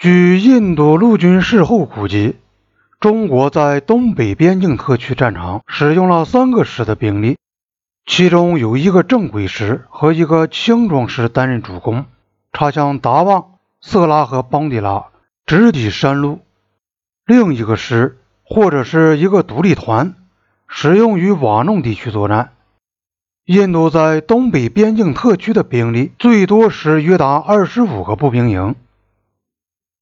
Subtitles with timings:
[0.00, 2.36] 据印度陆军事后估计，
[3.00, 7.36] 中国在东北边境特区战场使用了三个师的兵力，
[8.06, 12.04] 其中有一个正规师和一个轻装师担任主攻，
[12.52, 15.06] 插向达旺、色拉和邦迪拉，
[15.44, 16.38] 直抵山路；
[17.26, 20.14] 另一个师或者是一个独立团，
[20.68, 22.52] 使用于瓦弄地区作战。
[23.46, 28.76] 印度在东北边境特区的兵力最多时约达二十五个步兵营，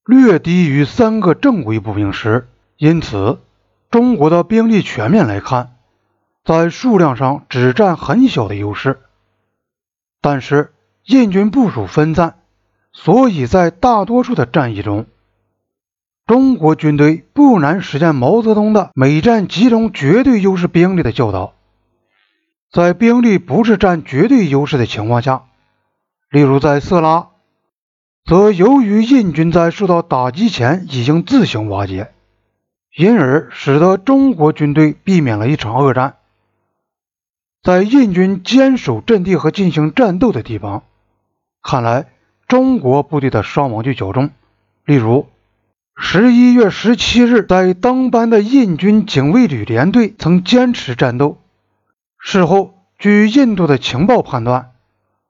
[0.07, 2.49] 略低于三个正规步兵师。
[2.79, 3.41] 因此，
[3.91, 5.77] 中国的兵力全面来看，
[6.45, 9.01] 在数量上只占很小的优势。
[10.21, 10.73] 但是，
[11.05, 12.37] 印军部署分散，
[12.93, 15.07] 所以在大多数的战役中，
[16.27, 21.55] 中国军队不难实现毛泽东的“每战集中绝对优势兵力”的教导。
[22.71, 25.45] 在兵力不是占绝对优势的情况下，
[26.31, 27.29] 例如在色拉，
[28.27, 32.13] 则由于印军在受到打击前已经自行瓦解，
[32.97, 36.17] 因而使得中国军队避免了一场恶战。
[37.63, 40.83] 在印军坚守阵地和进行战斗的地方，
[41.63, 42.07] 看来
[42.49, 44.31] 中国部队的伤亡就较重。
[44.85, 45.29] 例如，
[45.97, 51.39] 十一月十七日，在当班的印军警卫旅连队曾坚持战斗。
[52.19, 54.73] 事后，据印度的情报判断，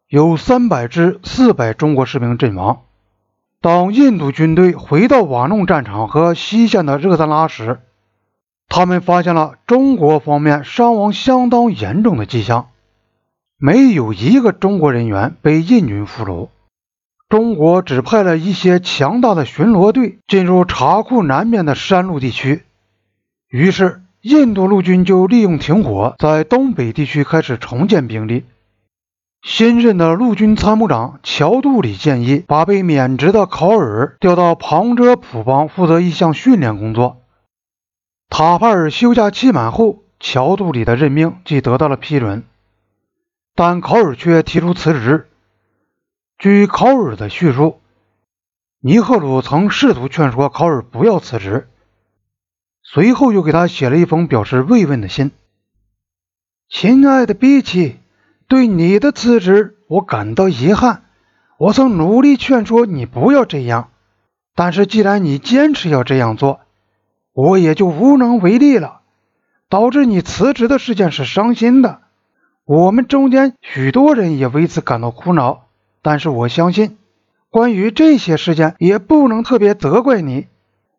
[0.08, 2.84] 有三百至四百中国士兵阵亡。
[3.60, 7.80] 当印度军队回到瓦弄战场和西线的热赞拉时，
[8.68, 12.68] 他们发现了中国方面伤亡相当严重的迹象，
[13.58, 16.48] 没有一个中国人员被印军俘虏。
[17.28, 22.62] 中国只派了一些强大的巡逻队进入查库南面的山路地区，
[23.48, 24.02] 于是。
[24.22, 28.42] 印度陆军就利用停火，在东北地区开始重建兵力。
[29.46, 37.22] 新任的陆军参谋长乔杜里建议把被免职的考尔调到旁遮普邦负责一项训练工作。
[38.28, 42.42] 塔帕尔休假期满后，乔杜里的任命即得到了批准，
[43.54, 45.28] 但考尔却提出辞职。
[46.38, 47.78] 据考尔的叙述，
[48.80, 51.68] 尼赫鲁曾试图劝说考尔不要辞职。
[52.82, 55.30] 随后又给他写了一封表示慰问的信。
[56.68, 58.00] 亲爱的比奇，
[58.48, 61.02] 对你的辞职我感到遗憾。
[61.58, 63.88] 我曾努力劝说你不要这样，
[64.54, 66.60] 但是既然你坚持要这样做，
[67.32, 69.00] 我也就无能为力了。
[69.68, 72.00] 导致你辞职的事件是伤心的，
[72.64, 75.64] 我们中间许多人也为此感到苦恼。
[76.02, 76.98] 但是我相信，
[77.50, 80.46] 关于这些事件也不能特别责怪你。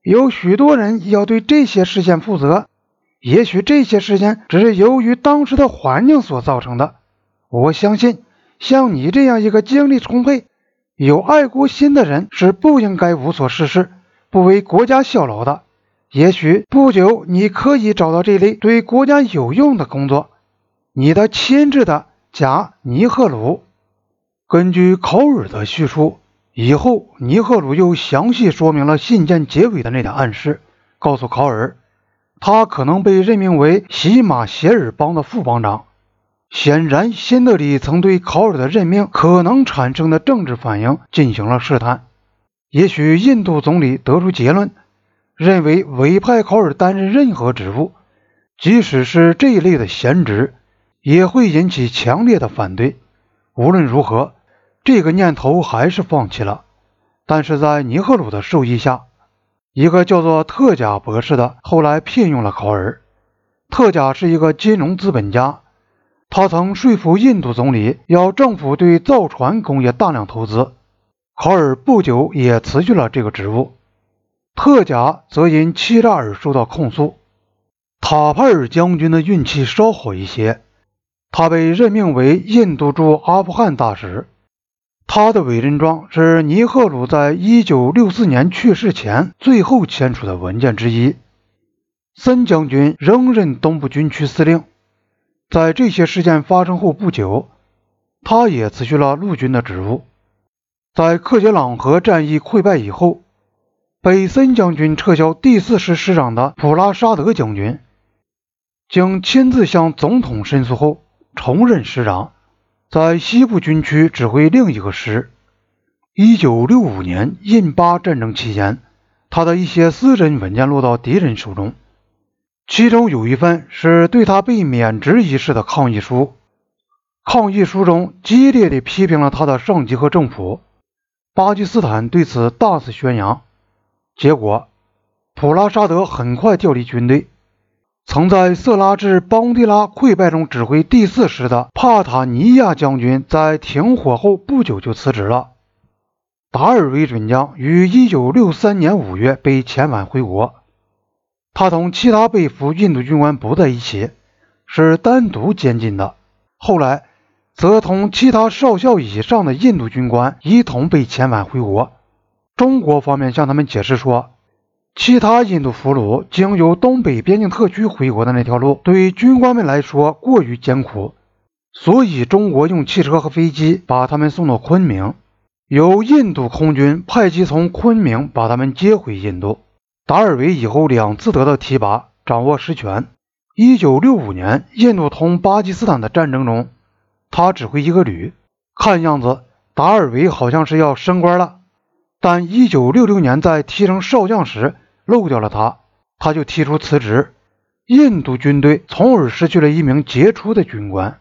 [0.01, 2.67] 有许多人要对这些事件负责，
[3.21, 6.95] 也许这些事件只是由于当时的环境所造成的。
[7.49, 8.23] 我相信，
[8.59, 10.45] 像你这样一个精力充沛、
[10.95, 13.89] 有爱国心的人是不应该无所事事、
[14.29, 15.61] 不为国家效劳的。
[16.11, 20.29] 也许不久你可以找到这类对国家有用的工作。
[20.93, 23.63] 你的亲挚的贾尼赫鲁，
[24.47, 26.19] 根据考尔的叙述。
[26.53, 30.59] 以后，尼赫鲁又详细说明了信件结尾的那点暗示，
[30.97, 31.77] 告诉考尔，
[32.39, 35.85] 他可能被任命为喜马歇尔邦的副邦长。
[36.49, 42.05] 显然，辛德里曾对考尔的任命可能产生的政治反应进行了试探。
[42.69, 44.71] 也许印度总理得出结论，
[45.35, 47.93] 认为委派考尔担任任何职务，
[48.57, 50.55] 即使是这一类的闲职，
[51.01, 52.97] 也会引起强烈的反对。
[53.55, 54.33] 无论如何。
[54.83, 56.61] 这个念头还是放弃了，
[57.25, 59.01] 但是在尼赫鲁的授意下，
[59.73, 63.01] 一个叫做特贾博士的后来聘用了考尔。
[63.69, 65.59] 特贾是一个金融资本家，
[66.29, 70.73] 他曾说服印度总理要政府对造船工业大量投资。
[71.35, 73.73] 考尔不久也辞去了这个职务，
[74.55, 77.15] 特贾则因欺诈而受到控诉。
[78.01, 80.61] 塔帕尔将军的运气稍好一些，
[81.31, 84.27] 他被任命为印度驻阿富汗大使。
[85.05, 91.15] 他的委任状是尼赫鲁在一九六四年去世前最后签署的文件之一。
[92.15, 94.63] 森将军仍任东部军区司令。
[95.49, 97.47] 在这些事件发生后不久，
[98.21, 100.03] 他也辞去了陆军的职务。
[100.93, 103.21] 在克杰朗河战役溃败以后，
[104.01, 107.79] 北森将军撤销第四师师长的普拉沙德将军，
[108.89, 111.01] 经亲自向总统申诉后，
[111.35, 112.33] 重任师长。
[112.89, 115.29] 在西部军区指挥另一个师。
[116.13, 118.79] 一九六五年印巴战争期间，
[119.29, 121.73] 他的一些私人文件落到敌人手中，
[122.67, 126.33] 其中有一份是对他被免职一事的抗议书。
[127.23, 130.59] 抗议书中激烈地批评了他的上级和政府。
[131.33, 133.41] 巴基斯坦对此大肆宣扬，
[134.15, 134.67] 结果，
[135.33, 137.27] 普拉沙德很快调离军队。
[138.05, 145.49] 曾在色拉至邦迪拉溃败中指挥第四师的帕塔尼亚将军，在停火后不久就辞职了。
[146.51, 150.55] 达尔维准将于1963年5月被遣返回国，
[151.59, 154.11] 他同其他被俘印度军官不在一起，
[154.67, 156.13] 是单独监禁的。
[156.55, 157.05] 后来，
[157.55, 161.93] 则同其他少校以上的印度军官一同被遣返回国。
[162.55, 164.29] 中国方面向他们解释说。
[164.93, 171.15] 其他印度俘虏经由东北边境特区回国的那条路，对于军官们来说过于艰苦，
[171.73, 175.15] 所以中国用汽车和飞机把他们送到昆明，
[175.67, 179.57] 由印度空军派机从昆明把他们接回印度。
[180.07, 183.07] 达尔维以后两次得到提拔，掌握实权。
[183.55, 186.69] 一九六五年印度同巴基斯坦的战争中，
[187.29, 188.33] 他指挥一个旅，
[188.73, 189.43] 看样子
[189.73, 191.57] 达尔维好像是要升官了。
[192.21, 195.79] 但一九六六年在提升少将时，漏掉了他，
[196.17, 197.33] 他就提出辞职。
[197.85, 201.19] 印度军队从而失去了一名杰出的军官。